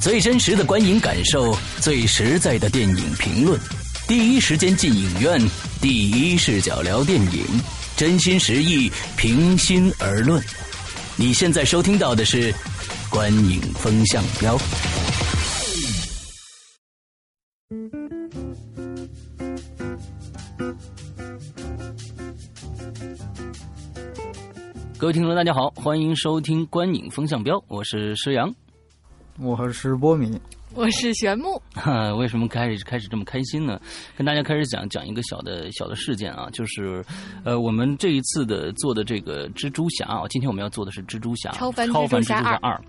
[0.00, 3.60] 最真实的观影感受，最实在的电影评论，
[4.06, 5.40] 第一时间进影院，
[5.80, 7.44] 第一视角聊电影，
[7.96, 10.40] 真心实意，平心而论。
[11.16, 12.52] 你现在收听到的是
[13.10, 14.56] 《观影风向标》。
[24.96, 28.54] 各位听众，大家好，欢迎收听《观影风向标》，我是施阳。
[29.40, 30.36] 我是波米，
[30.74, 31.62] 我是玄木。
[32.18, 33.80] 为什么开始开始这么开心呢？
[34.16, 37.04] 跟大家开始讲讲一个小的小的事件啊，就是
[37.44, 42.80] 呃，我们这一次的做的这个蜘蛛侠啊，今天我们要做的是蜘蛛侠超凡蜘蛛侠二，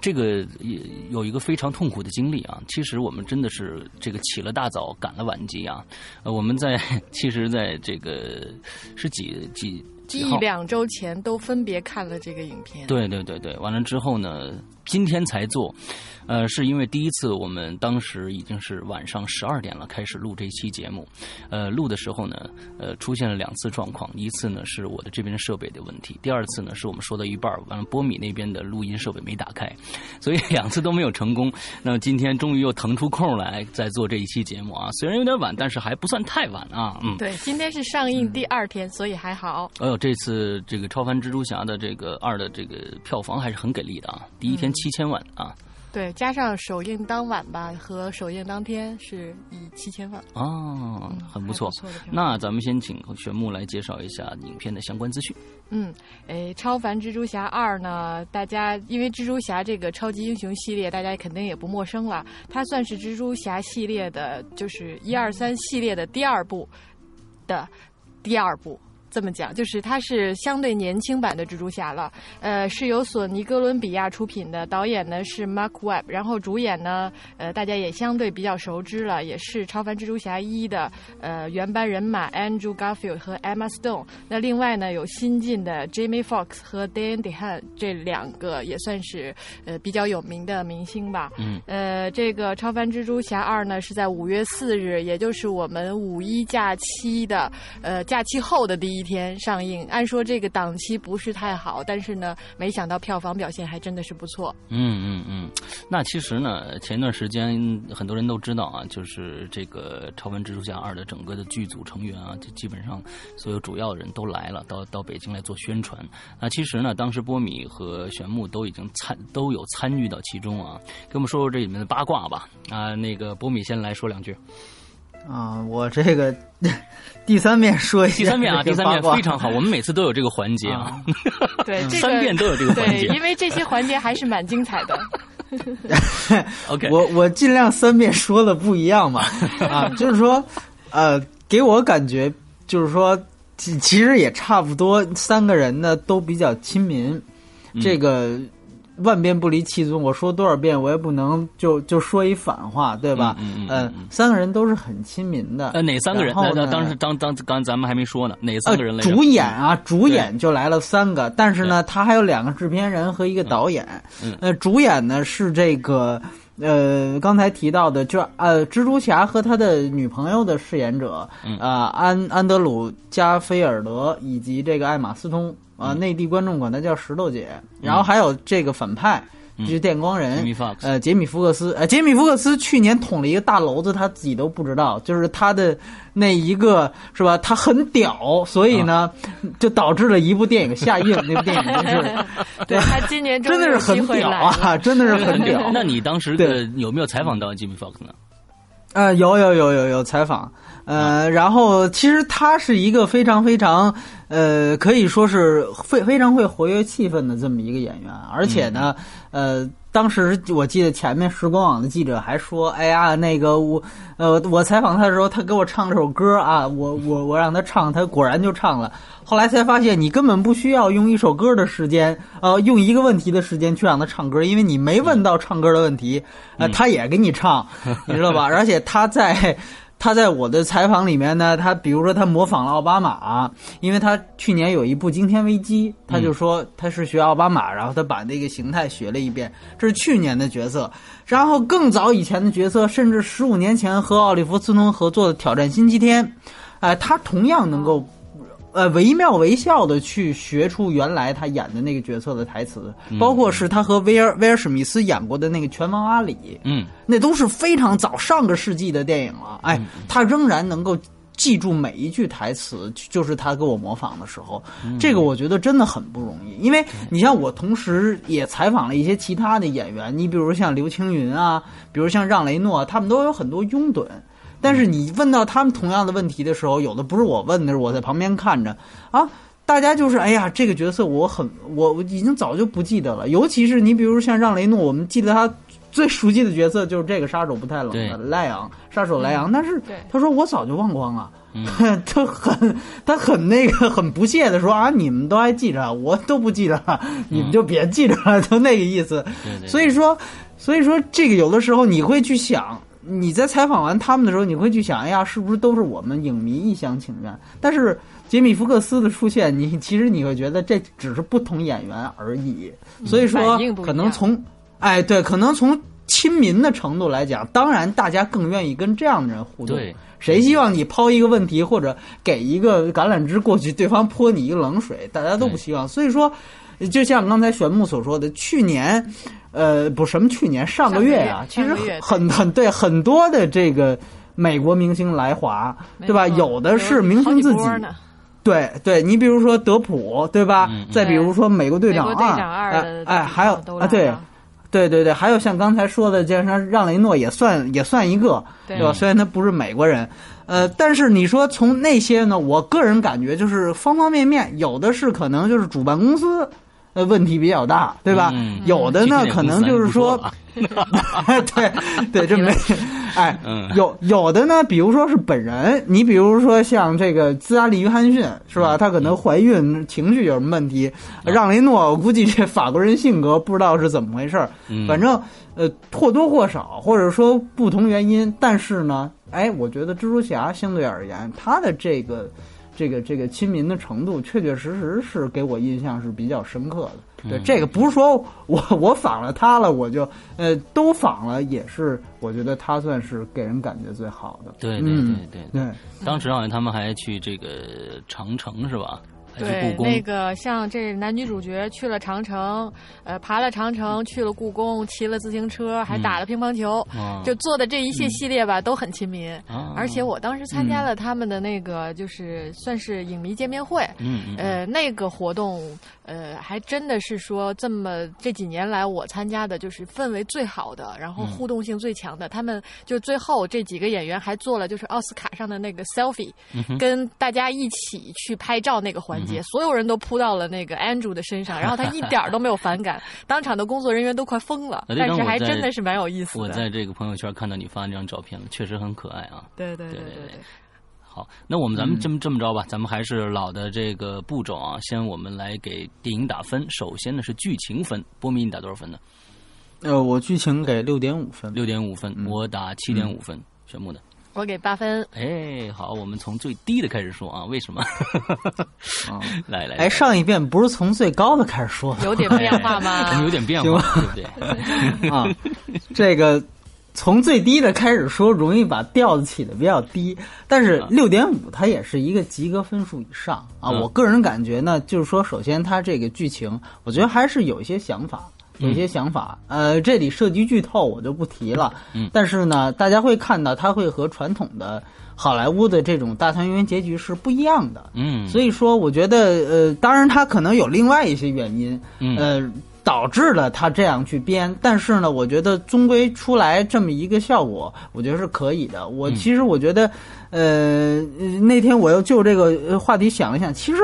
[0.00, 0.80] 这个也
[1.10, 2.60] 有一个非常痛苦的经历啊。
[2.66, 5.84] 其实我们真的是这个起了大早赶了晚集啊。
[6.24, 6.76] 呃，我们在
[7.12, 8.52] 其实在这个
[8.96, 9.84] 是几几几
[10.18, 10.38] 一号？
[10.38, 12.86] 两周前都分别看了这个影片。
[12.86, 14.52] 对对对对，完了之后呢，
[14.84, 15.74] 今天才做，
[16.26, 21.06] 呃，是因为第一次我们当时已经是晚上十二点了，开始录这一期节目，
[21.50, 29.70] 呃，录的时候呢，呃，出现了两次状况，一次呢是我的这边设备的问题，第二次呢是我们说到一半儿，完了波米那边的录音设备没打开，
[30.20, 31.52] 所以两次都没有成功。
[31.82, 37.16] 那么今天终于又腾出空来再做这一期节目啊，虽然有点晚，但是还不算太晚啊，嗯。
[37.16, 39.70] 对，今天是上映第二天，所以还好。
[39.78, 44.26] 哎呦，这次这个超凡蜘蛛侠的这个二的这个票房还是很给力的啊！
[44.40, 45.54] 第一天七千万啊！
[45.92, 51.70] 对，加上首映当晚吧和首映当天是以七千万，哦，很不错。
[52.10, 55.36] 那咱们先请玄木来介绍一下影片的相关资讯。
[55.70, 55.94] 嗯，
[56.26, 62.26] 诶，超凡蜘蛛侠二呢，大家因为蜘蛛侠这个超级英雄系列，大家肯定也不陌生了。
[62.48, 66.68] 它算是蜘蛛侠系列的，就是一二三系列的第二部
[67.46, 67.68] 的
[68.20, 68.80] 第二部。
[69.12, 72.10] 这么讲，就是它是相对年轻版的蜘蛛侠了，
[72.40, 80.90] 呃，是由索尼哥伦比亚出品的，导演呢是 Mark Webb，然后主演呢，呃，大家也相对比较熟知了，也是《超凡蜘蛛侠一》的
[81.20, 84.06] 呃原班人马 Andrew Garfield 和 Emma Stone。
[84.28, 89.34] 那另外呢，有新进的 Jamie Foxx 和 Dan DeHaan 这两个也算是
[89.66, 91.30] 呃比较有名的明星吧。
[91.38, 97.52] 嗯，呃，这个《超凡蜘蛛侠二》呢是在五月四日，也就是我们五一假期的
[97.82, 99.84] 呃假期后的第一天上映。
[99.86, 104.54] 按说这个档期不是太好，但是呢，没想到票房表现还真的是不错。
[104.68, 105.50] 嗯嗯嗯。
[105.88, 113.02] 那其实呢，前一段时间很多人都知道啊，就是这个《超凡蜘蛛侠二》的整个的剧组成员啊，就基本上
[113.36, 115.98] 所有主要的人都来了，到到北京来做宣传。
[116.40, 122.48] 那其实呢，当时波米和玄木都已经参都有参与到其中啊，给我们说说这里面的八卦吧。
[122.70, 124.36] 啊，那个波米先来说两句。
[125.30, 126.34] 啊，我这个
[127.24, 131.00] 第三遍说一下第三遍啊，第三遍非常好，我们每次都有这个环节啊，
[131.64, 133.06] 对，这个三遍都有这个环节，。
[133.06, 134.98] 对因为这些环节还是蛮精彩的。
[136.68, 139.22] OK，我我尽量三遍说的不一样嘛，
[139.60, 140.42] 啊，就是说，
[140.90, 142.32] 呃，给我感觉
[142.66, 143.18] 就是说，
[143.58, 147.20] 其其实也差不多，三个人呢都比较亲民，
[147.74, 148.38] 嗯这个
[148.98, 153.36] 万变不离其宗，我说多少遍我也不能就就说一反话，对吧？
[153.40, 156.34] 嗯嗯三个人都是很亲民的，呃，哪三个人？
[156.34, 159.02] 然后当时当当刚咱们还没说呢，哪三个人来？
[159.02, 159.10] 呃？
[159.10, 163.86] 主演啊，主演就来了三个，但是呢，他还有两个制片人和一个导演。
[164.22, 166.20] 嗯呃，主演呢是这个
[166.60, 177.48] 呃刚才提到的，就是呃蜘蛛侠和他的女朋友的饰演者，嗯呃安安德鲁加菲尔德以及这个艾玛斯通啊、嗯内地观众管她叫石头姐，
[177.80, 179.22] 然后还有这个反派。
[179.58, 180.42] 就是电光人
[180.80, 185.76] 呃，杰米福克斯，呃，杰米福克斯去年捅了一个大娄子，他自己都不知道，就是他的
[186.14, 187.36] 那一个是吧？
[187.38, 189.08] 他很屌，所以呢，
[189.60, 191.10] 就导致了一部电影下映。
[191.28, 192.24] 那部电影就是
[192.66, 195.60] 对他今年真的是很屌啊，真的是很屌。
[195.72, 198.08] 那你当时的有没有采访到 Jimmy Fox 呢？
[198.94, 200.50] 呃，有有有有有采访，
[200.84, 203.94] 呃，然后其实他是一个非常非常
[204.28, 208.94] 呃，可以说是非非常会活跃气氛的这么一个演员，而且呢，
[209.30, 209.68] 呃。
[209.94, 213.82] 当时我记得前面时光网的记者还说：“哎呀，那个我，
[214.16, 218.90] 呃，我采访他的时候，他给我唱了首歌啊，我 我我让他唱，他果然就唱了。
[219.22, 226.22] 后来才发现，你根本不需要用一首歌的时间，呃，用一个问题的时间去让他唱歌，因为你没问到唱歌的问题，
[226.56, 227.66] 呃，他也给你唱，
[228.06, 228.44] 你知道吧？
[228.50, 229.54] 而且他在。
[230.02, 240.90] 他在我的采访里面呢，他比如说他模仿了奥巴马，因为他去年有一部《惊天危机》，他就说他是学奥巴马，然后他把那个形态学了一遍，这是去年的角色。
[241.24, 246.26] 然后更早以前的角色，甚至十五年前和奥利弗·斯通合作的《挑战星期天》，
[246.80, 248.04] 哎、他同样能够
[248.72, 256.34] 呃惟妙惟肖的去学出原来他演的那个角色的台词，包括是他和威尔威尔史密斯演过的那个《拳王阿里》，
[256.64, 260.96] 嗯，那都是非常早上个世纪的电影了，哎，他仍然能够。
[261.34, 264.62] 记住每一句台词，就是他给我模仿的时候，
[265.00, 266.62] 这个我觉得真的很不容易。
[266.62, 271.60] 因为你像我，同时也采访了一些其他的演员，你比如像刘青云啊，
[271.90, 274.06] 比如像让雷诺，他们都有很多拥趸。
[274.62, 278.74] 但是你问到他们同样的问题的时候，有的不是我问的，是我在旁边看着
[279.10, 279.28] 啊，
[279.66, 283.28] 大家就是哎呀，这个角色我很我我已经早就不记得了。
[283.28, 285.52] 尤其是你比如像让雷诺，我们记得他。
[285.92, 289.52] 最熟悉的角色就是这个杀手不太冷的莱昂，杀手莱昂。
[289.52, 289.78] 但是
[290.10, 291.30] 他说我早就忘光了，
[292.06, 292.74] 他很
[293.04, 296.98] 他很那个很不屑的说啊，你们都还记着，我都不记得了，
[297.28, 299.22] 你们就别记着了，就那个意思。
[299.66, 300.16] 所以说，
[300.56, 307.36] 所以说这个有的时候你会去想，你在采访完他们的时候，你会去想，哎呀，是不是都是我们影迷一厢情愿？
[307.60, 312.72] 但是杰米福克斯的出现，你其实你会觉得这只是不同演员而已。
[313.04, 314.42] 所以说，可能从。
[314.78, 319.78] 哎，对，可能从亲民的程度来讲，当然大家更愿意跟这样的人互动。
[320.18, 325.08] 谁希望你抛一个问题或者给一个橄榄枝过去，对方泼你一个冷水？
[325.12, 325.86] 大家都不希望。
[325.86, 326.32] 所以说，
[326.90, 329.04] 就像刚才玄木所说的，去年，
[329.52, 333.98] 呃，不什么去年，上个月啊，其实很很 对很多的这个
[334.34, 336.26] 美国明星来华，对吧？
[336.28, 337.64] 有的是明星自己。
[338.42, 340.68] 对对，你比如说德普，对吧？
[340.90, 344.12] 再比如说美国队长二，哎哎，还有啊，对。
[344.72, 348.90] 对对对，还有像刚才说的，就像让雷诺也算也算一个，对吧？
[348.94, 350.08] 虽然他不是美国人，
[350.46, 356.48] 呃，但是你说从那些呢，我个人感觉就是方方面面，有的是可能就是主办公司。
[356.94, 358.32] 呃，问题比较大，对吧？
[358.66, 360.20] 有的呢，可能就是说，
[360.54, 361.72] 对
[362.12, 362.52] 对， 这没，
[363.16, 363.38] 哎，
[363.74, 368.76] 有有的呢，比如说是本人，你比如说像这个兹拉利约翰逊，是吧？
[368.76, 370.92] 他可能怀孕，情绪有什么问题？
[371.24, 374.46] 让雷诺，我估计这法国人性格不知道是怎么回事
[374.86, 375.18] 反正
[375.54, 382.30] 呃或多或少，或者说不同原因，但是呢，哎，我觉得蜘蛛侠相对而言，他的这个。
[382.82, 387.28] 这个这个亲民的程度，确确实实是给我印象是比较深刻的。
[387.30, 394.52] 对，这个不是说我 我仿了他了，我就呃都仿了，也是我觉得他算是给人感觉最好的。
[394.58, 395.62] 对对对对对，
[396.04, 397.46] 当时好像他们还去这个
[398.08, 399.00] 长城是吧？
[399.38, 402.72] 对，那个像这男女主角去了长城，
[403.04, 406.86] 呃，爬了长城，去了故宫，骑了自行车，还打了乒乓球，
[407.24, 409.32] 就做的这一系系列吧，都很亲民。
[409.76, 413.88] 而且我当时参加了他们的那个，就是算是影迷见面会，
[414.36, 415.60] 呃，那个活动。
[416.04, 422.28] 呃，还真的是说这么这几年来我参加的就是氛围最好的，然后互动性最强的。
[422.28, 426.32] 他们就最后这几个演员还做了就是奥斯卡上的那个 selfie，
[426.76, 434.84] 跟大家一起去拍照那个环节，所有人都扑到了那个 Andrew 的身上，然后他一点都没有反感， 当场的工作人员都快疯了。
[434.88, 436.44] 但是还真的是蛮有意思的。
[436.44, 439.44] 我在这个朋友圈看到你发那张照片了，确实很可爱啊。
[439.56, 440.40] 对对对对对。
[441.00, 444.78] 好，那我们咱们这么这么着吧，咱们还是老的这个步骤啊。
[444.80, 448.98] 先我们来给电影打分，首先呢是剧情分，波米你打多少分呢？
[449.82, 454.00] 呃，我剧情给六点五分，六点五分，我打七点五分，玄木的。
[454.34, 455.06] 我给八分。
[455.14, 457.82] 哎，好，我们从最低的开始说啊，为什么？
[459.46, 463.08] 来来，哎，上一遍不是从最高的开始说，有点变化吗？
[463.10, 463.80] 我 们有点变化，
[464.14, 465.08] 对不对？
[465.10, 465.28] 啊，
[465.94, 466.42] 这个。
[466.94, 470.14] 从最低的开始说，容易把调子起的比较低。
[470.46, 473.70] 但是六点五，它也是一个及格分数以上啊。
[473.70, 478.28] 我个人感觉呢，就是说，首先它这个剧情，我觉得还是有一些想法，
[478.62, 479.38] 有些想法。
[479.48, 481.74] 呃，这里涉及剧透，我就不提了。
[481.92, 482.08] 嗯。
[482.12, 484.82] 但是呢，大家会看到，它会和传统的
[485.14, 487.90] 好莱坞的这种大团圆结局是不一样的。
[487.94, 488.28] 嗯。
[488.28, 491.80] 所以说，我觉得，呃，当然它可能有另外一些原因。
[491.98, 492.16] 嗯。
[492.16, 492.52] 呃。
[492.84, 498.88] 导致了他这样去编，但是呢，我觉得终归出来这么一个效果，我觉得是可以的。
[498.88, 499.88] 我其实我觉得，
[500.30, 501.00] 呃，
[501.40, 503.78] 那天我又就这个话题想了想，其实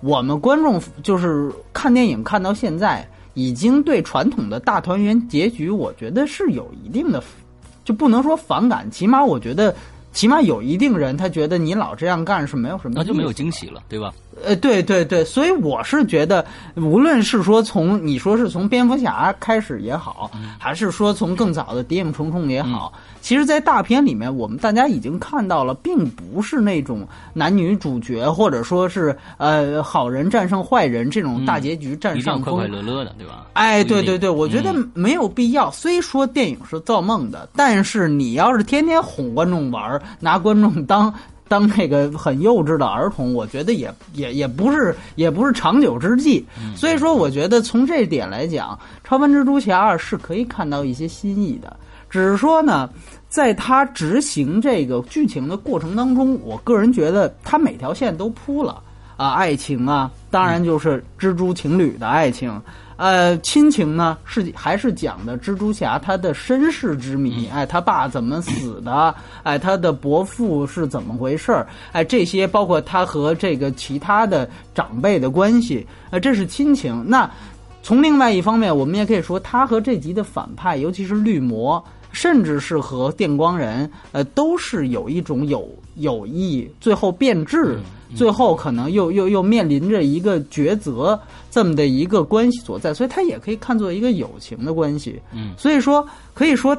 [0.00, 3.04] 我们观众就是看电影看到现在，
[3.36, 7.22] 已经对传统的大团圆结局，我觉得是有一定的，
[7.84, 9.72] 就不能说反感，起码我觉得。
[10.12, 14.10] 起码有一定人，他觉得你老这样干是没有什么，那就没有惊喜了，对吧？
[14.44, 22.92] 呃，对对对，所以我是觉得，无论是说从你说是从蝙蝠侠开始也好，还是说从更早的谍影重重也好。
[23.20, 33.46] 其实，在大片里面，我们大家已经看到了，并不是那种男女主角，或者说是呃好人战胜坏人这种大结局占上风，快快乐乐的，对吧？
[33.54, 35.68] 哎，对对对，我觉得没有必要。
[35.72, 41.12] 虽说电影是造梦的，但是你要是天天哄观众玩，拿观众当
[41.48, 46.44] 当那个很幼稚的儿童，我觉得也也也不是也不是长久之计。
[46.74, 51.76] 所以说，我觉得从这点来讲，《超凡蜘蛛侠二》是可以看到一些新意的。
[52.08, 52.88] 只是说呢，
[53.28, 58.82] 在他执行这个剧情的过程当中，我个人觉得他每条线都铺了
[59.16, 62.60] 啊，爱情啊，当然就是蜘蛛情侣的爱情。
[62.96, 77.04] 呃，亲情呢是还是讲的蜘蛛侠他的身世之谜，哎，他爸怎么死的， 哎，他的伯父是怎么回事儿，哎，这些包括他和这个其他的长辈的关系，呃，这是亲情。
[77.06, 77.30] 那
[77.82, 81.84] 从另外一方面，我们也可以说，他和这集的反派，尤其是绿魔，
[82.16, 87.78] 甚至是和电光人，呃，都是有一种有有意，最后变质。
[88.14, 91.20] 最后可能又又又面临着一个抉择
[91.50, 95.20] 这么的一个关系所在，所以它也可以看作一个友情的关系。
[95.34, 96.74] 嗯，所以说可以说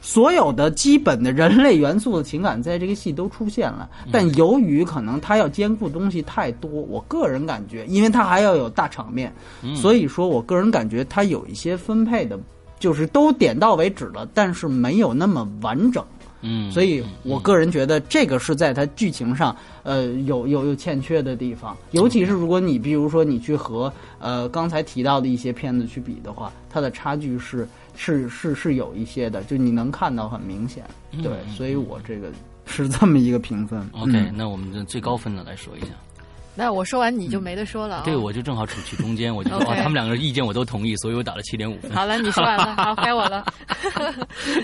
[0.00, 9.32] 所有的基本的人类元素的情感在这个戏都出现了，但由于可能它要兼顾东西太多，我个人感觉，因为它还要有大场面，
[9.76, 12.40] 所以说我个人感觉它有一些分配的，
[12.80, 16.04] 就是都点到为止了，但是没有那么完整。
[16.42, 21.76] 嗯，所以我个人觉得这个是在它剧情上，呃，有有有欠缺的地方。
[21.90, 30.82] 尤其是如果你比如说你去和呃刚才提到的一些片子去比的话，它的差距是是是是有一些的，就你能看到很明显。
[31.22, 32.32] 对，所以我这个
[32.64, 33.78] 是这么一个评分。
[33.92, 35.88] OK，那我们的最高分的来说一下。
[36.60, 38.02] 那我说完你就没得说了啊。
[38.04, 41.90] 这个我就正好处于中间，我就 他们两个人意见我都同意，所以我打了七点五分。
[41.92, 43.42] 好了，你说完了， 好，该我了。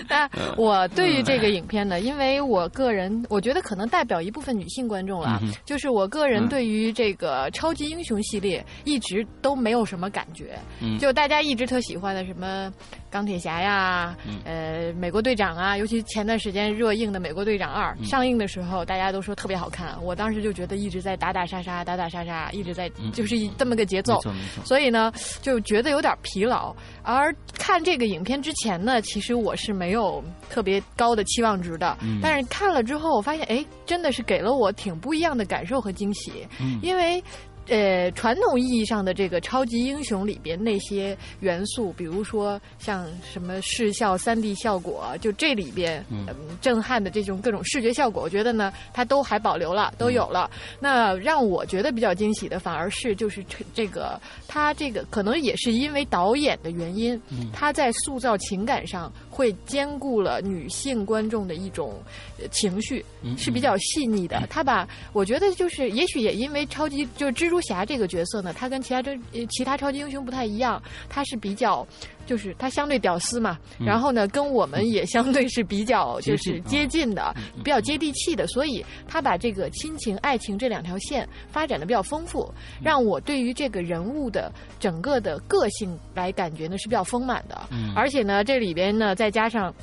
[0.07, 10.99] 那我对于这个影片呢，因为我个人，我觉得可能代表一部分女性观众了，嗯就是我个人对于这个超级英雄系列一直都没有什么感觉，嗯。
[10.99, 12.71] 就大家一直特喜欢的什么
[13.09, 14.39] 钢铁侠呀，嗯。
[14.45, 18.05] 呃，美国队长啊，尤其前段时间热映的《美国队长二》嗯。
[18.05, 24.19] 上映的时候，大家都说特别好看，我当时就觉得一直在打打杀杀，打打杀杀，一直在就是这么个节奏。
[24.65, 25.09] 所以呢，
[25.41, 26.75] 就觉得有点疲劳。
[27.01, 31.97] 而看这个影片之前呢，其实我是没有特别高的期望值的。
[32.01, 36.45] 嗯但是看了之后，我发现，哎，真的是给了我挺不一样的感受和惊喜。
[36.59, 37.23] 嗯因为。
[37.67, 50.49] 呃，传统意义上的这个超级英雄里边那些元素，比如说像什么视效、三 D 效果，就这里边、嗯呃震撼的这种各种视觉效果，我觉得呢，它都还保留了，都有了。
[50.79, 57.19] 那让我觉得比较惊喜的，反而是就是这这个他这个可能也是因为导演的原因，
[57.53, 62.01] 他在塑造情感上会兼顾了女性观众的一种
[62.39, 63.05] 呃情绪，
[63.37, 64.47] 是比较细腻的。
[64.49, 71.85] 他把我觉得就是，也许也因为超级就是蜘蛛侠这个角色呢，他跟其他真呃其他超级英雄不太一样，他是比较。
[72.27, 77.33] 就是他相对屌丝嘛，然后呢，跟我们也相对是比较就是接近的，
[77.63, 87.61] 比较接地气的，所以他把这个亲情、爱情这两条线发展的比较丰富，让我对于这个人物的整个的个性来感觉呢是比较丰满的，
[87.95, 89.73] 而且呢，这里边呢再加上。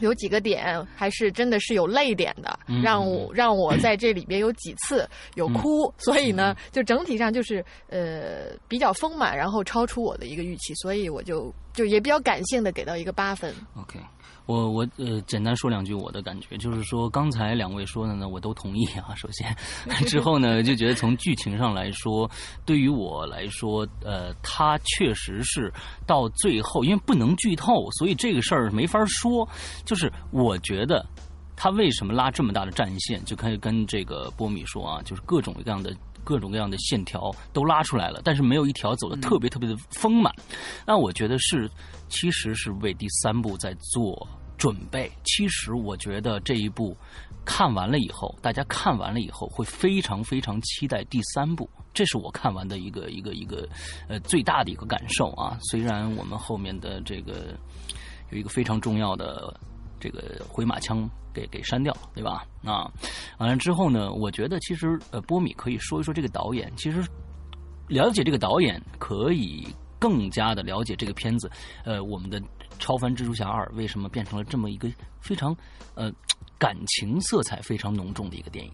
[0.00, 13.54] 有几个点还是真的是有泪点的，让我让我在这里边有几次有哭，所以呢，就整体上就是呃比较丰满，然后超出我的一个预期，所以我就就也比较感性的给到一个八分。
[13.76, 13.98] OK，
[14.46, 19.14] 我我呃简单说两句我的感觉，就是说刚才两位说的呢，我都同意啊。
[19.14, 19.54] 首先，
[20.06, 22.30] 之后呢就觉得从剧情上来说，
[22.64, 25.72] 对于我来说，呃，他确实是
[26.06, 29.48] 到最后，因为不能剧透，所以这个事儿没法说。
[29.84, 31.04] 就是我觉得
[31.56, 35.94] 他为什么拉这么大的战线，就可以跟这个波米说啊，就是各种各样的。
[36.26, 40.34] 各种各样的线条都拉出来了，但是没有一条走的特别特别的丰满。
[40.84, 41.70] 那我觉得是，
[42.08, 44.28] 其实是为第三部在做
[44.58, 45.08] 准备。
[45.22, 46.96] 其实我觉得这一部
[47.44, 51.70] 看完了以后，大家看完了以后会非常非常期待第三部。
[51.94, 53.66] 这是我看完的一个一个一个
[54.08, 55.56] 呃最大的一个感受啊。
[55.62, 57.56] 虽然我们后面的这个
[58.30, 59.58] 有一个非常重要的
[60.00, 62.44] 这个回马枪给给删掉了，对吧？
[62.64, 62.90] 啊，
[63.38, 67.04] 完了之后呢，我觉得其实呃波米可以说一说这个导演，其实
[67.88, 69.66] 了解这个导演可以
[69.98, 71.50] 更加的了解这个片子，
[71.84, 72.40] 呃，我们的
[72.78, 74.88] 《超凡蜘蛛侠二》为什么变成了这么一个
[75.20, 75.56] 非常
[75.94, 76.12] 呃
[76.58, 78.72] 感情色彩非常浓重的一个电影。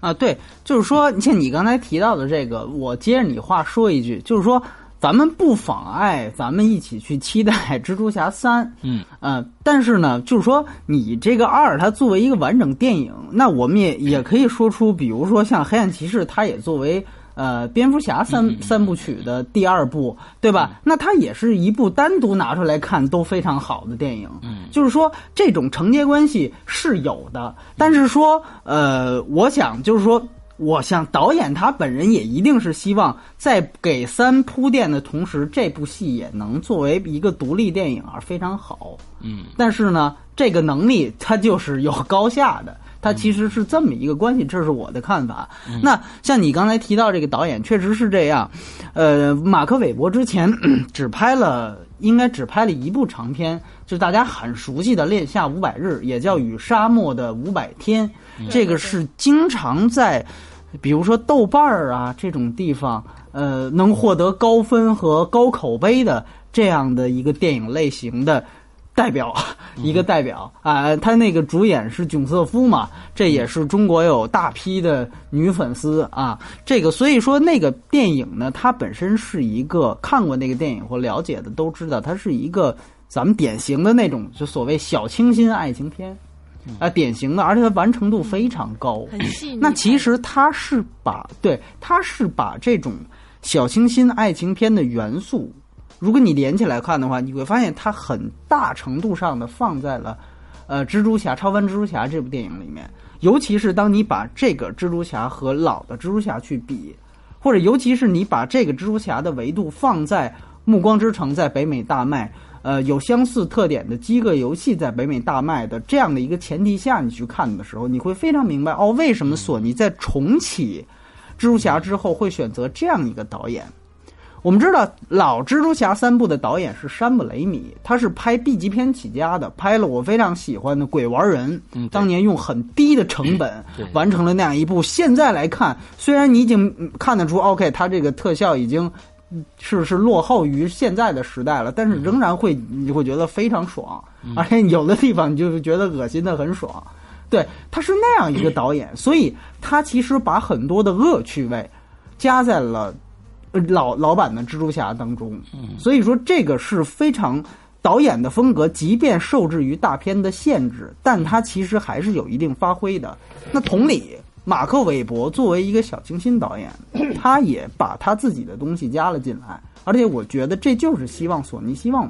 [0.00, 4.62] 啊，对，就是说，像你刚才提到的这个，我接着你话说一句，就是说，
[4.98, 20.80] 咱们不妨碍咱们一起去期待《蜘蛛侠三》， 嗯，呃，但是呢，就是说，你这个二，它作为一个完整电影，那我们也也可以说出，比如说像《黑暗骑士》，它也作为呃蝙蝠侠三三部曲的第二部，对吧？
[20.82, 24.28] 那它也是一部单独拿出来看都非常好的电影。
[24.42, 30.26] 嗯，就是说这种承接关系是有的，但是说呃，我想就是说。
[30.56, 38.96] 我想导演他本人也一定是希望在给三铺垫的同时，这部戏也能作为一个独立电影而非常好。
[39.20, 45.48] 嗯，但是呢，这个能力它就是有高下的，它其实是这么一个关系，这是我的看法。
[45.82, 48.48] 那像你刚才提到这个导演，确实是这样。
[48.92, 50.52] 呃，马克·韦伯之前
[50.92, 58.08] 只拍了，应该只拍了一部长片，就是大家很熟悉的《恋夏五百日》，也叫《与沙漠的五百天》。
[58.50, 60.24] 这个是经常在，
[60.82, 63.02] 比如说豆瓣儿啊这种地方，
[63.32, 68.44] 呃，能获得高分和高口碑的这样的一个电影类型的
[68.96, 69.32] 代表，
[69.76, 70.96] 一个代表啊。
[70.96, 76.36] 他那个主演是囧瑟夫嘛，这也是中国有大批的女粉丝啊。
[76.64, 82.76] 这个所以说那个电影呢，它本身是一个看过那个电影或了解的都知道，它是一个
[83.06, 86.16] 咱们典型的那种就所谓小清新爱情片。
[86.80, 89.58] 啊，典型的，而且它完成度非常高，很细腻。
[89.58, 92.92] 那其实它是把对，它是把这种
[93.40, 95.52] 小清新爱情片的元素，
[95.98, 100.16] 如果你连起来看的话，你会发现它很大程度上的放在了
[100.66, 102.88] 呃蜘蛛侠、超凡蜘蛛侠这部电影里面。
[103.20, 106.94] 尤其是当你把这个蜘蛛侠和老的蜘蛛侠去比，
[107.38, 110.28] 或者尤其是你把这个蜘蛛侠的维度放在
[110.64, 112.30] 《暮光之城》在北美大卖。
[112.62, 120.84] 呃，有相似特点的饥饿游戏在北美大卖的这样的一个前提下，你去看的时候，你会非常明白哦，为什么索尼在重启
[121.38, 123.64] 蜘蛛侠之后会选择这样一个导演。
[124.46, 134.80] 我们知道，老蜘蛛侠三部的导演是山姆雷米，他是拍 B 级片起家的，拍了我非常喜欢的《鬼玩人》，当年用很低的成本完成了那样一部。
[134.80, 138.88] 现在来看，虽然你已经看得出，OK，他这个特效已经。
[139.58, 144.00] 是是落后于现在的时代了，但是仍然会你会觉得非常爽，
[144.36, 146.80] 而且有的地方你就是觉得恶心的很爽。
[147.28, 151.68] 对，他是那样一个导演，所以他其实把很多的恶趣味
[152.16, 152.94] 加在了
[153.60, 155.40] 老老版的蜘蛛侠当中。
[155.78, 157.42] 所以说这个是非常
[157.82, 163.16] 导演的风格，即便受制于大片的限制，但他其实还是有一定发挥的。
[163.52, 164.16] 那同理。
[164.48, 166.70] 马克·韦伯作为一个小清新导演，
[167.20, 172.08] 他也把他自己的东西加了进来，而且我觉得这就是希望索尼希望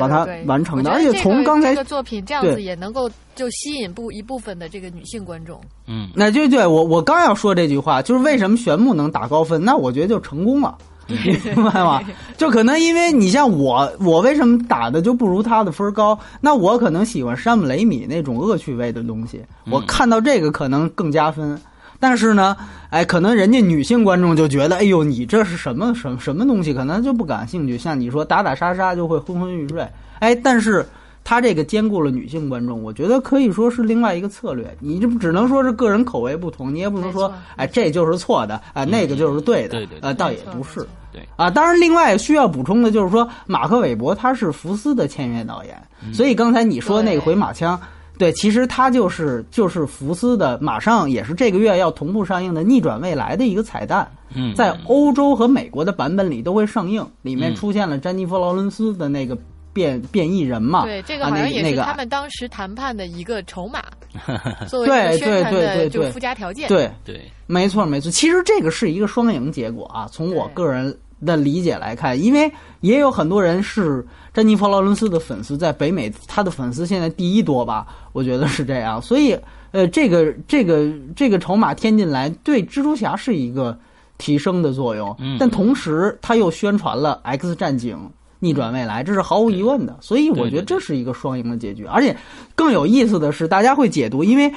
[0.00, 0.90] 把它完成的。
[0.90, 5.60] 而且从刚才这个作品这样子也能够就吸引部一部分的这个女性观众。
[5.86, 9.64] 嗯，那就对我我刚要说这句话，就是为什么玄木能打高分？
[9.64, 10.76] 那我觉得就成功了。
[11.06, 11.38] 明
[11.70, 12.00] 白吗？
[12.38, 16.18] 就可能因为你像我，我为什么打的就不如他的分高？
[16.40, 21.60] 那我可能喜欢山姆雷米那种恶趣味的东西，我看到这个可能更加分。
[22.04, 22.54] 但是呢，
[22.90, 26.74] 哎，可能人家女性观众就觉得，哎呦，你这是什么什么什么东西？
[26.74, 27.78] 可能就不感兴趣。
[27.78, 29.88] 像你说打打杀杀就会昏昏欲睡，
[30.18, 30.84] 哎，但是。
[31.26, 34.76] 他这个兼顾了女性观众，我觉得可以说是另外一个策略。
[34.78, 41.48] 你这只能说是个人口味不同，你也不能说，哎，这就是错的，哎，那个就是对的，对对，呃，倒也不是，对啊。
[41.48, 47.80] 当然，另外需要补充的就是说，马克·韦伯他是福斯的签约导演，所以刚才你说那个回马枪，
[48.18, 59.36] 对，其实它就是就是福斯的，马上也是这个月要同步上映的《逆转未来》的一个彩蛋，嗯在欧洲和美国的版本里都会上映，里面出现了詹妮弗·劳伦斯的那个。
[59.74, 60.84] 变变异人嘛？
[60.84, 63.82] 对，这个好像也是他们当时谈判的一个筹码，
[64.70, 66.68] 作为对宣传的就附加条件。
[66.68, 68.08] 对对，没错没错。
[68.08, 70.08] 其实这个是一个双赢结果啊。
[70.12, 72.50] 从我个人的理解来看，因为
[72.80, 77.86] 也有很多人是詹妮弗·劳伦斯的粉丝，在北美，他的粉丝现在第一多吧？
[78.12, 79.00] 我觉得是这样。
[79.02, 79.38] 所以，
[79.72, 83.78] 呃，这个这个这个筹码添进来，对蜘蛛侠是一个
[84.18, 85.14] 提升的作用。
[85.18, 87.96] 嗯，但同时他又宣传了《X 战警》。
[88.40, 91.86] 逆转未来，这是毫无疑问的，所以我觉得这是一个双赢的结局。
[91.86, 92.14] 而且
[92.54, 94.52] 更有意思的是，大家会解读，因为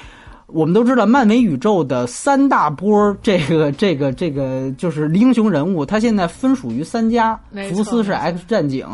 [0.47, 8.87] 我们都知道漫威宇宙的三大波，这个 这个这个就是英雄人物，他现在分属于三家，福斯是 X 战警，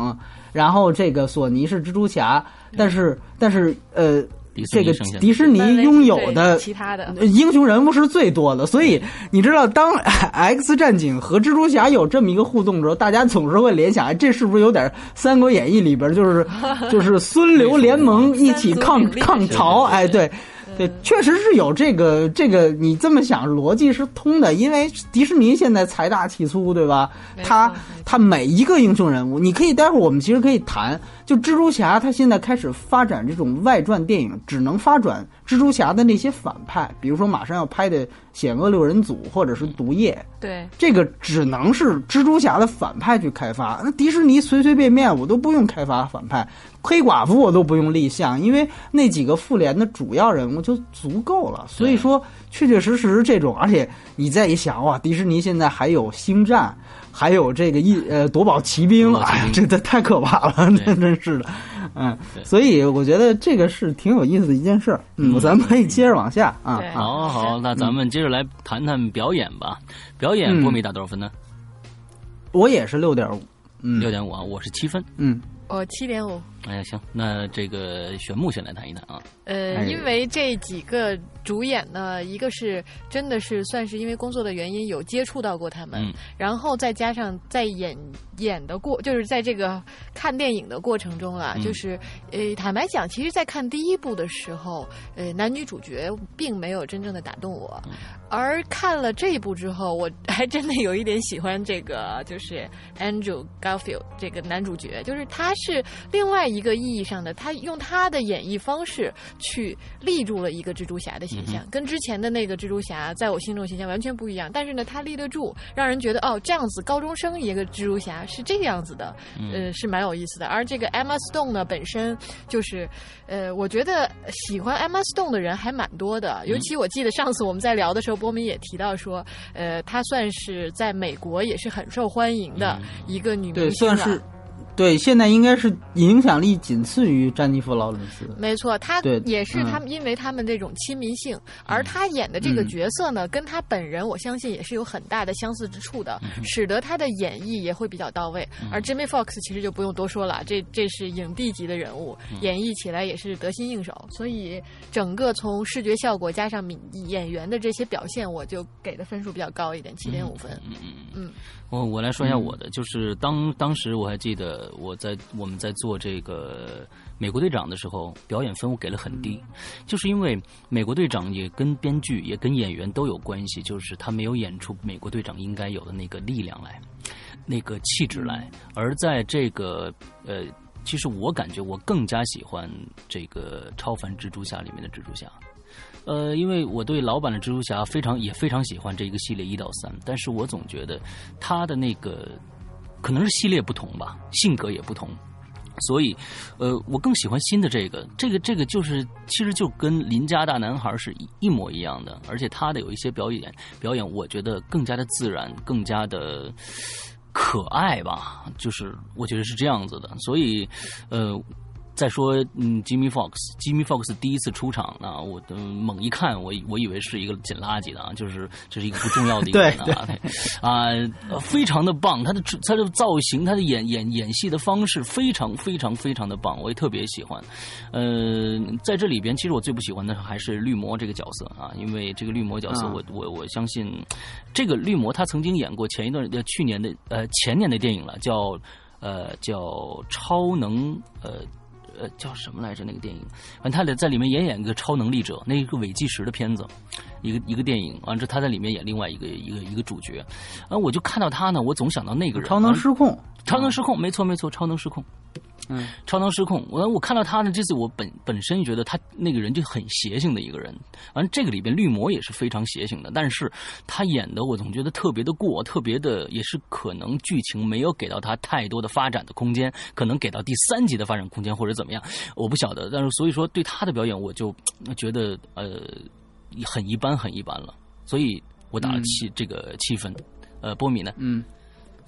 [0.52, 2.44] 然后这个索尼是蜘蛛侠，
[2.76, 4.22] 但是但是呃。
[4.70, 7.12] 这个迪士尼拥有的其他的。
[7.26, 9.92] 英雄人物是最多的，所以你知道，当
[10.32, 16.46] X 战警和蜘蛛侠有这么一个互动的时候，大家总是会联想，这是不是有点《三国演义》里边就是
[16.88, 19.82] 就是孙刘联盟一起抗抗曹？
[19.86, 20.30] 哎，对。
[20.76, 27.10] 对，确实是有这个这个，你这么想逻辑是通的，因为迪士尼现在财大气粗，对吧？
[27.42, 27.72] 他
[28.04, 43.80] 他每一个英雄人物，你可以待会儿我们其实可以谈，就蜘蛛侠，他现在开始发展这种外传电影，只能发展蜘蛛侠的那些反派，比如说马上要拍的险恶六人组或者是毒液，对，这个只能是蜘蛛侠的反派去开发。
[43.82, 46.46] 那迪士尼随随便便我都不用开发反派，
[46.82, 51.64] 黑寡妇我都不用立项，因为那几个复联的主要人物就足够了。
[51.68, 52.22] 所以说，
[52.54, 56.72] 确确实实这种，而且你再一想哇，迪士尼现在还有星战。
[57.16, 61.46] 还有这个一呃夺宝奇兵，哎呀，这这太可怕了， 那真是的，
[61.94, 64.98] 嗯，所以我觉得这个是挺有意思的一件事。
[65.16, 66.82] 嗯，咱们可以接着往下啊。
[66.92, 69.78] 好好，那咱们接着来谈谈表演吧。
[70.18, 71.30] 表演波米打多少分呢？
[72.50, 73.40] 我也是六点五，
[74.00, 76.40] 六点五啊，我是七分，嗯，我七点五。
[76.66, 79.22] 哎呀，行，那这个玄木先来谈一谈啊。
[79.44, 87.96] 呃，因为这几个主演呢，一个是真的是算是因为工作的原因有接触到过他们，然后再加上在演
[88.38, 89.82] 演的过，就是在这个
[90.14, 91.98] 看电影的过程中啊，就是
[92.32, 97.82] 呃，坦白讲，其实，在看第一部的时候，呃，男女主角并没有真正的打动我，
[98.30, 102.66] 而看了这一部之后，我 还真的有一点喜欢这个，就是
[102.98, 109.12] Andrew Garfield 这个男主角，就是他是另外一个意义上的，他用他的演绎方式。
[109.38, 114.50] 去立住了一个蜘蛛侠的形象，跟之前的那个蜘蛛侠在我心中形象完全不一样。
[114.52, 119.14] 但是呢，他立得住，让人觉得哦，这样子高中生一个蜘蛛侠是这个样子的，
[119.52, 120.46] 呃，是蛮有意思的。
[120.46, 122.16] 而这个 Emma Stone 呢，本身
[122.48, 122.88] 就是，
[123.26, 126.42] 呃，我觉得喜欢 Emma Stone 的人还蛮多的。
[126.46, 134.04] 尤其我记得上次我们在聊的时候，波米也提到说，呃，她算是在美国也是很受欢迎的一个女明星了。
[134.04, 134.20] 对，
[134.98, 138.28] 现在应该是影响力仅次于詹妮弗·劳伦斯。
[138.38, 148.46] 没错，他也是他们，因为他们这种亲民性，而他演的这个角色呢，跟他本人我相信也是有很大的相似之处的， 使得他的演绎也会比较到位。
[148.72, 153.92] 而 Jimmy Fox 其实就不用多说了，这这是影帝级的人物，演绎起来也是得心应手。
[154.10, 154.60] 所以
[154.90, 156.64] 整个从视觉效果加上
[157.08, 160.50] 演员的这些表现，我就给的分数比较高一点，七点五分。
[160.66, 161.32] 嗯嗯嗯。
[161.70, 166.86] 我我来说一下我的，就是当当时我还记得我在我们在做这个
[167.18, 169.40] 美国队长的时候，表演分我给了很低，
[169.86, 176.80] 就是因为美国队长也跟编剧也跟演员都有关系，就是他没有演出美国队长应该有的那个力量来，
[177.46, 179.92] 那个气质来，而在这个
[180.24, 180.44] 呃，
[180.84, 182.70] 其实我感觉我更加喜欢
[183.08, 185.30] 这个超凡蜘蛛侠里面的蜘蛛侠。
[186.04, 191.00] 呃，因为我对老版的蜘蛛侠非常也非常喜欢这一个系列一到三，但是我总觉得
[191.40, 192.28] 他的那个
[193.04, 195.10] 可能是系列不同吧，性格也不同，
[195.80, 196.16] 所以
[196.56, 206.50] 呃，我更喜欢新的这个，这个这个就是其实就跟邻家大男孩是一一模一样的，而且他的有一些表演表演，我觉得更加的自然，更加的
[207.30, 210.66] 可爱吧，就是我觉得是这样子的，所以
[211.10, 211.38] 呃。
[211.94, 220.08] 再说，嗯，Jimmy Fox，Jimmy Fox 第一次出场呢，我猛一看，我我以为是一个捡垃圾的啊，就是这是一个不重要的一个 人啊，
[220.60, 227.42] 啊，非常的棒，他的他的造型，他的演演演戏的方式非常非常非常的棒，我也特别喜欢。
[227.92, 234.04] 呃，在这里边，其实我最不喜欢的还是绿魔这个角色啊，因为这个绿魔角色，我我我相信，
[234.52, 238.58] 这个绿魔他曾经演过前一段呃去年的呃前年的电影了，叫
[238.98, 241.40] 呃叫超能呃。
[241.98, 242.84] 呃，叫什么来着？
[242.84, 243.20] 那个电影，
[243.62, 246.66] 反正他俩在里面也演一个超能力者，那一个伪纪实的片子，
[247.22, 247.98] 一个一个电影。
[248.04, 250.24] 完之后他在里面演另外一个一个一个主角，
[250.68, 255.02] 啊，我就看到他呢，我总想到那个人，超能失控，超能失控，没错没错，超能失控。
[255.68, 256.66] 嗯，超能失控。
[256.70, 260.74] 我我看到他呢，这次我本本身觉得他那个人就很邪性的一个人。
[261.14, 263.50] 完，这个里边绿魔也是非常邪性的，但是
[263.86, 272.02] 他演的我总觉得特别的过，特别的也是可能剧情没有给到他太多的发展的空间，可能给到第三集的发展空间或者怎么样，
[272.36, 272.90] 我不晓得。
[272.90, 274.54] 但是所以说对他的表演，我就
[274.96, 275.80] 觉得呃
[276.64, 277.74] 很一般，很一般了。
[278.04, 280.14] 所以我打了七这个七分。
[280.60, 281.12] 呃，波米呢？
[281.18, 281.44] 嗯，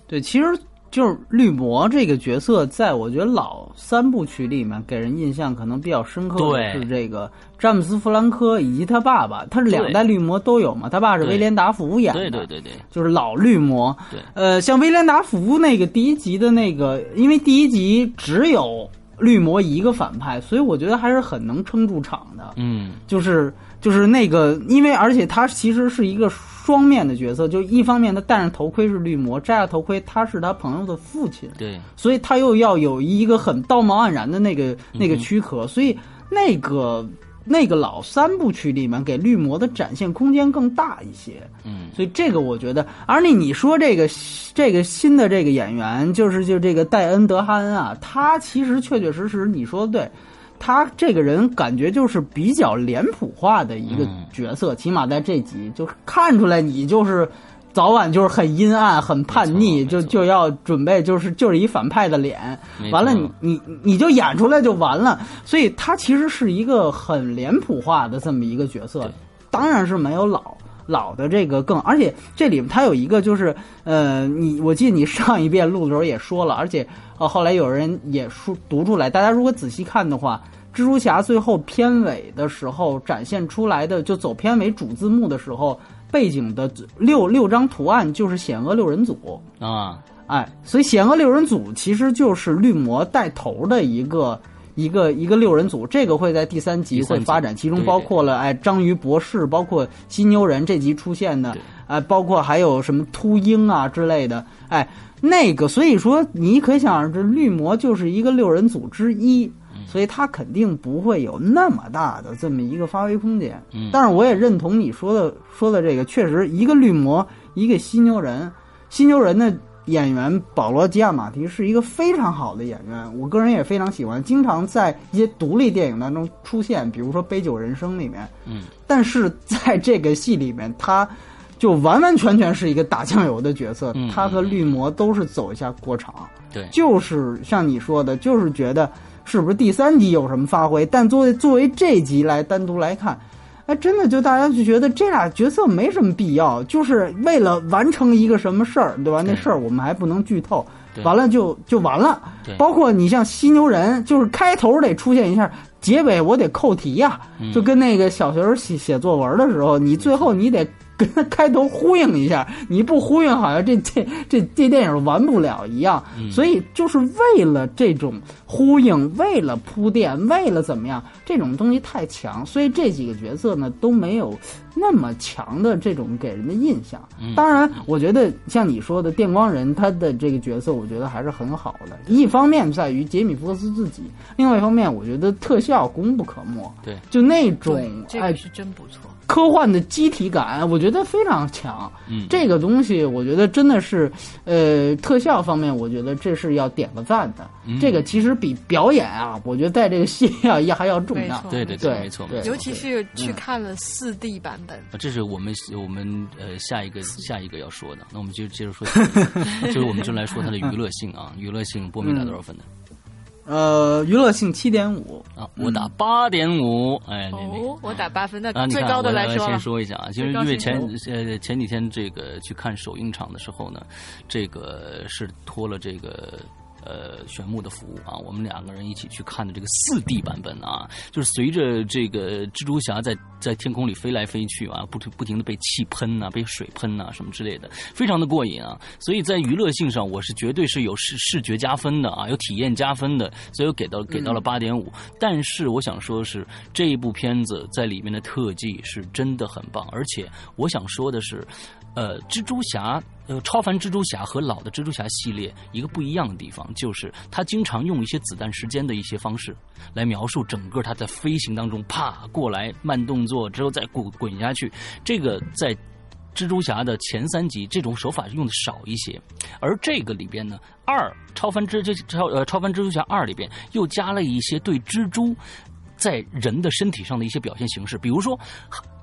[0.06, 0.44] 对，其实。
[0.90, 10.88] 就是绿魔这个角色，在我觉得老三部曲里面给人印象可能比较深刻的是这个詹姆斯·弗兰科以及他爸爸，他是两代绿魔都有嘛？
[10.88, 13.94] 他爸是威廉·达福演的，对对对对，就是老绿魔。
[14.10, 22.54] 对，呃，像威廉·达福那个第一集的那个，因为第一集只有绿魔一个反派，所以我觉得还是很能撑住场的。
[22.56, 26.30] 嗯，就是就是那个，因为而且他其实是一个。
[26.66, 35.96] 双面的角色，就一方面他戴上头盔是绿魔，摘下头盔他是他朋友的父亲，对，所以他又要有一个很道貌岸然的那个那个躯壳，所以
[36.28, 37.08] 那个
[37.44, 44.08] 那个老三部曲里面给绿魔的展现空间更大一些，嗯，所以这个我觉得，而那你说这个
[44.52, 50.10] 这个新的这个演员，就是就这个戴恩德哈恩啊，他其实确确实实你说的对。
[50.58, 54.24] 他这个人感觉就是比较脸谱化的一个嗯。
[54.32, 57.28] 角色，起码在这集就看出来你就是
[57.72, 62.58] 早晚就是很阴暗、很叛逆，就就要准备就是就是一反派的脸。
[62.90, 69.10] 完了你你你就演出来就完了，所以他其实是一个很脸谱化的这么一个角色，
[69.50, 70.56] 当然是没有老。
[70.88, 76.86] 老的这个更，而且这里面它有一个就是，呃，你我记得你上一遍录的时候也说了，而且
[77.18, 80.42] 呃后来有人也说读出来，大家如果仔细看的话，
[80.74, 94.38] 蜘蛛侠最后片尾的时候展现出来的，就走片尾主字幕的时候，背景的六六张图案就是险恶六人组，啊，哎，所以险恶六人组其实就是绿魔带头的一个
[94.76, 104.88] 一个一个六人组，这个会在第三集会发展，其中包括了哎章鱼博士，包括犀牛人这集出现的对，哎，包括还有什么秃鹰啊之类的，哎，
[105.20, 109.50] 那个所以说你可以想而知，绿魔就是一个六人组之一。
[109.74, 109.86] 嗯。
[109.86, 113.88] 所以他肯定不会有那么大的这么一个发挥空间，嗯。
[113.92, 118.50] 但是我也认同你说的说的这个，确实一个绿魔，一个犀牛人，
[118.90, 119.54] 犀牛人的
[119.86, 128.28] 演员保罗·吉亚马提是一个非常好的演员，我个人也非常喜欢，经常在一些独立电影当中出现，比如说《杯酒人生》里面。
[128.44, 131.08] 嗯，但是在这个戏里面，他
[131.58, 136.14] 就完完全全是一个打酱油的角色，嗯他和绿魔都是走一下过场。
[136.52, 138.90] 对，就是像你说的，就是觉得
[139.24, 140.84] 是不是第三集有什么发挥？
[140.86, 143.18] 但作为作为这集来单独来看，
[143.66, 149.22] 哎，真的就大家就觉得这俩角色没什么必要，就是为了完成一个什么事儿，对吧？
[149.26, 150.64] 那事儿我们还不能剧透，
[151.02, 152.22] 完了就就完了。
[152.56, 155.50] 包括你像犀牛人，就是开头得出现一下，
[155.80, 160.64] 结尾我得扣题呀、嗯就跟那个小学生写写作文的时候，你最后你得
[160.98, 166.02] 跟他开头呼应一下，你不呼应，好像这这这这电影完不了一样。
[166.18, 174.36] 嗯所以就是为了这种呼应，为了铺垫，为了怎么样，这种东西太强，所以这几个角色呢都没有
[174.74, 177.00] 那么强的这种给人的印象。
[177.20, 181.98] 嗯当然，我觉得像你说的电光人，他的这个角色，我觉得还是很好的。
[182.06, 184.02] 一方面在于杰米·福克斯自己，
[184.36, 186.62] 另外一方面，我觉得特效功不可没。
[186.82, 187.76] 对，就那种
[188.14, 189.10] 哎个是真不错。
[189.26, 191.90] 科幻的机体感，我觉得非常强。
[192.08, 194.10] 嗯，这个东西，我觉得真的是，
[194.44, 197.48] 呃，特效方面，我觉得这是要点个赞的。
[197.66, 201.40] 嗯这个其实比表演啊，我觉得在这个戏要要还要重要。
[201.50, 208.86] 对对对没错，对尤其是去看了四 D 版本，啊，这是我们我们呃下一个下一个要说的，那我们就接着说
[209.66, 212.62] 就是我们就来说它的娱乐性啊，娱乐性波米打多少分呢？
[213.46, 223.80] 呃，娱乐性七点五，啊，我打八点五，哎，哦，我打八分，那最高的来说先，说一下啊，就是因为前呃前几天这个去看首映场的时候呢，
[224.28, 226.34] 这个是拖了这个。
[226.86, 238.80] 呃，玄牧的服务啊，我们两个人一起去看的这个四 D 版本啊，就是随着这个蜘蛛侠在在天空里飞来飞去啊，不停不停的被气喷呐、被水喷呐、什么之类的，非常的过瘾啊。
[239.00, 244.92] 所以在娱乐性上，我是绝对是有视视觉加分的啊，有体验加分的，所以我给到给到了八点五。
[245.18, 251.46] 但是我想说的是，这一部片子在里面的特技是真的很棒，而且我想说的是，
[251.96, 253.02] 呃，蜘蛛侠。
[253.28, 259.52] 呃，超凡蜘蛛侠和老的蜘蛛侠系列一个不一样的地方，就是他经常用一些子弹时间的一些方式
[259.92, 264.70] 来描述整个他在飞行当中啪过来慢动作之后再滚滚下去，
[265.04, 265.76] 这个在
[266.36, 269.20] 蜘蛛侠的前三集这种手法用的少一些，
[269.58, 275.34] 而这个里边呢，二超凡蜘这超呃超凡蜘蛛侠二里边又加了一些对蜘蛛
[275.96, 278.38] 在人的身体上的一些表现形式，比如说。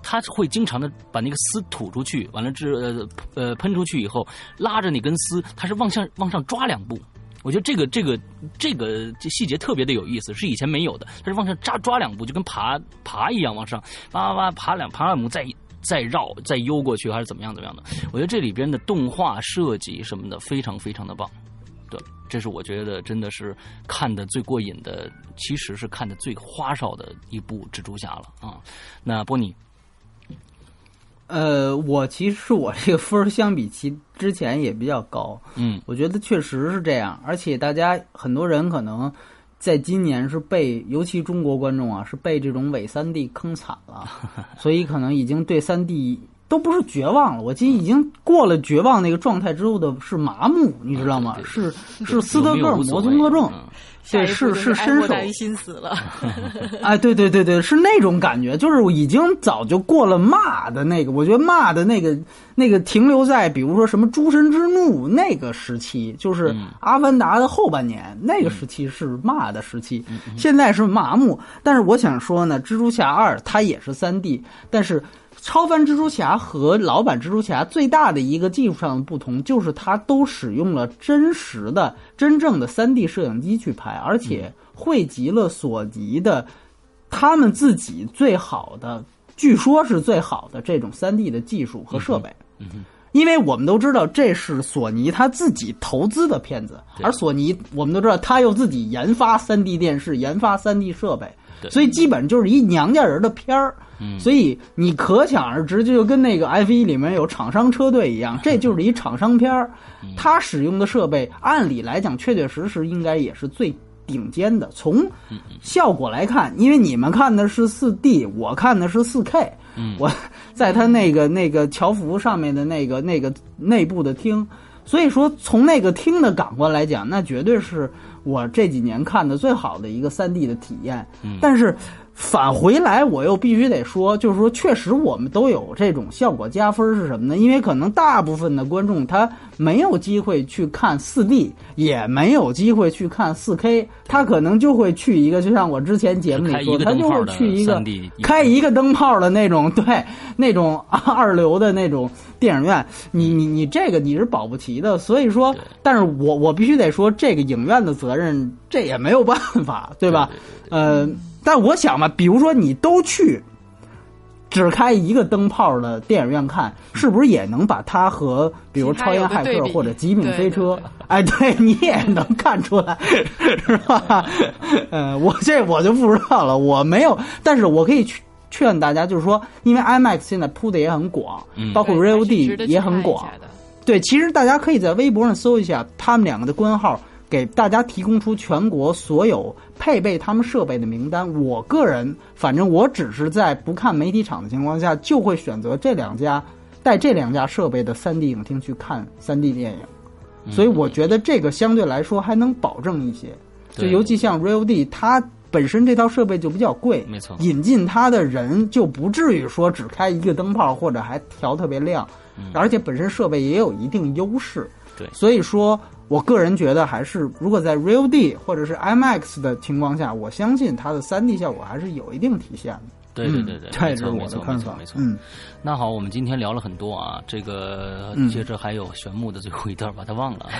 [0.04, 7.00] 他会经常的把那个丝吐出去，完了之呃呃喷出去以后，拉着那根丝，他是往上往上抓两步。
[7.42, 8.18] 我觉得这个这个
[8.58, 11.06] 这个这细节特别的有意思，是以前没有的。
[11.24, 15.46] 他是往上扎抓两步，就跟爬爬一样往上哇哇哇爬两爬两步，再
[15.82, 17.84] 再绕再悠过去，还是怎么样怎么样的？
[18.14, 21.30] 我觉得这里边的动画设计什么的非常非常的棒。
[21.90, 23.54] 对，这是我觉得真的是
[23.90, 28.58] 看的最过瘾的，其实是看的最花哨的一部蜘蛛侠了啊。
[29.04, 29.54] 那波尼。
[31.34, 35.82] 呃，我其实我这个分儿相比其之前也比较高，嗯。
[35.88, 39.12] 我觉得确实是这样，而且大家很多人可能
[39.58, 44.08] 在今年是被，尤其中国观众啊，是被这种伪三 D 坑惨了，
[44.60, 51.38] 所以可能已经对三 D 都不是绝望了，我记得已经过了绝望那个状态之后的是麻木，你知道吗？
[51.44, 51.74] 是
[52.06, 53.50] 是斯德哥尔摩综合症。
[53.54, 53.60] 嗯
[54.12, 55.98] 对，是是哀深受莫大于心死了。
[56.82, 62.16] 哎，对对对对，是那种感觉，就是我已经早就过了骂的那个，我觉得骂的那个
[62.54, 70.04] 那个停留在比如说什么诸神之怒那个时期，就是嗯阿凡达的后半年那个时期是骂的时期，
[70.38, 71.40] 现在是麻木。
[71.64, 75.02] 但是我想说呢，蜘蛛侠二它也是三 D，但是。
[75.42, 86.46] 超凡蜘蛛侠和老版蜘蛛侠最大的一个技术上的不同，就是它都使用了真实的、真正的 3D 摄影机去拍，而且汇集了索尼的
[87.10, 89.04] 他们自己最好的，
[89.36, 92.34] 据说是最好的这种 3D 的技术和设备。
[92.60, 103.76] 嗯哼因为我们都知道这是索尼他自己投资的片子，而索尼我们都知道他又自己研发 3D 电视、研发 3D 设备，对所以基本就是一娘家人的片儿。
[104.00, 104.20] 嗯。
[104.20, 109.70] 所以你可想而知，就跟那个 F 一里面有厂商车队一样，这就是一厂商片儿。
[110.04, 110.10] 嗯。
[110.18, 113.74] 他使用的设备，按理来讲，确确实实应该也是最
[114.06, 114.70] 顶尖的。
[114.74, 119.96] 从嗯效果来看，因为你们看的是四 D，我看的是四 K，嗯。
[120.00, 120.12] 我
[120.54, 124.46] 在他那个那个乔服上面的那个那个内部的厅，
[124.84, 127.90] 所以说从那个厅的感官来讲，那绝对是
[128.24, 131.06] 我这几年看的最好的一个三 D 的体验。
[131.24, 131.76] 嗯但是
[132.14, 137.38] 返回来，我又必须得说，就是说，确实我们都有这种效果加分是什么呢？
[137.38, 147.84] 因为可能大部分的观众他没有机会去看四 D，也没有机会去看四 K，他可能就会去一个，就像我之前节目里说，他就会去一个
[148.22, 160.30] 开一个灯泡的那种，对，那种 二流的那种电影院，你你你这个你是保不齐的，所以说，但是我我必须得说，这个影院的责任，这也没有办法，对吧？
[160.70, 161.08] 呃，
[161.44, 163.44] 但我想嘛，比如说你都去，
[164.50, 172.98] 只开一个灯泡的电影院看，是不是也能把它和比如超验骇客或者极品飞车 哎，对你也能看出来，
[173.66, 174.26] 是吧？
[174.90, 178.22] 呃，我这我就不知道了，我没有，但是我可以去。
[178.56, 181.74] 劝大家就是说，因为 IMAX 现在铺的也很广，嗯。
[181.74, 183.28] 包括 Real 是 D 也很广。
[183.84, 187.02] 对，其实大家可以在微博上搜一下他们两个的官号，
[187.34, 191.28] 给大家提供出全国所有配备他们设备的名单。
[191.34, 196.44] 我个人，反正我只是在不看媒体场的情况下，就会选择这两家
[196.84, 199.80] 带这两家设备的 3D 影厅去看 3D 电影。
[200.46, 203.30] 嗯所以我觉得这个相对来说还能保证一些，
[203.72, 205.20] 就对尤其像 Real D，它
[205.50, 212.08] 本身这套设备就比较贵，没错引进它的人就不至于说只开一个灯泡或者还调特别亮，
[212.54, 214.70] 而且本身设备也有一定优势。
[214.98, 222.82] 对所以说我个人觉得还是如果在 Real D 或者是 IMAX 的情况下，我相信它的 3D 效果还是有一定体现的。
[223.14, 225.02] 对对对对，没错没错的看法没错没错。
[225.02, 225.18] 嗯，
[225.62, 230.50] 那好，我们今天聊了很多啊，这个嗯接着还有玄木的最后一段，把它忘了。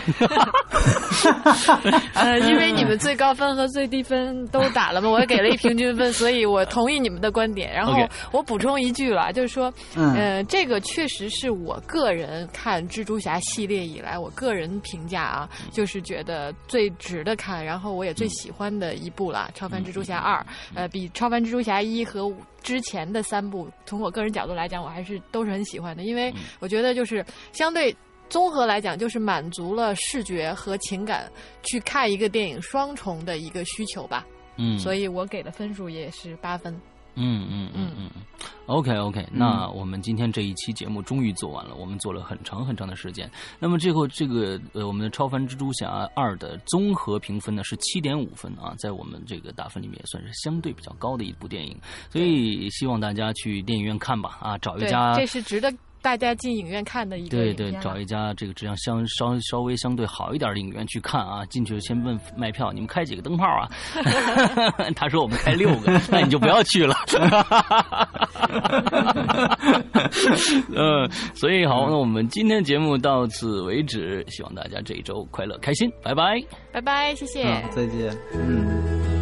[2.14, 7.72] 呃，因为你们最高分和最低分都打了嘛，我也给了一平均分，所以我同意你们的观点。
[7.74, 20.40] 然后 我补充一句了，就是说，嗯呃，这个确实是我个人看蜘蛛侠系列以来，我个人评价啊，就是觉得最值得看，然后我也最喜欢的一部了，《超凡蜘蛛侠二》。
[20.76, 22.32] 呃，比《超凡蜘蛛侠一》和
[22.62, 27.96] 之前的三部，从我个人角度来讲，我还是都是很喜欢的，因为我觉得就是相对。
[28.30, 34.26] 综合来讲，就是满足了视觉和情感去看一个电影双重的一个需求吧，
[34.58, 36.76] 嗯，所以我给的分数也是八分。
[37.16, 38.22] 嗯嗯嗯嗯嗯
[38.66, 43.30] ，OK OK，那我们今天这一期节目终于做完了，我们做了很长很长的时间。
[43.60, 51.78] 那么最后这个呃，我们的《超凡蜘蛛侠二》的综合评分呢是七点五分啊，在我们这个打分里面也算是相对比较高的一部电影，
[52.10, 55.72] 所以希望大家去电影院看吧啊，找一家，这是值得
[56.04, 61.46] 大家进影院看的一个对对，找一家这个质量相稍稍微相对好一点的影院去看啊。
[61.46, 63.70] 进去先问卖票，你们开几个灯泡啊？
[64.96, 66.94] 他说我们开六个， 那你就不要去了。
[70.76, 76.44] 嗯， 所以好，那我们今天节目到此为止，希望大家这一周快乐开心，拜拜。
[76.74, 77.44] 拜拜，谢谢。
[77.44, 78.18] 嗯，再见。
[78.34, 79.13] 嗯。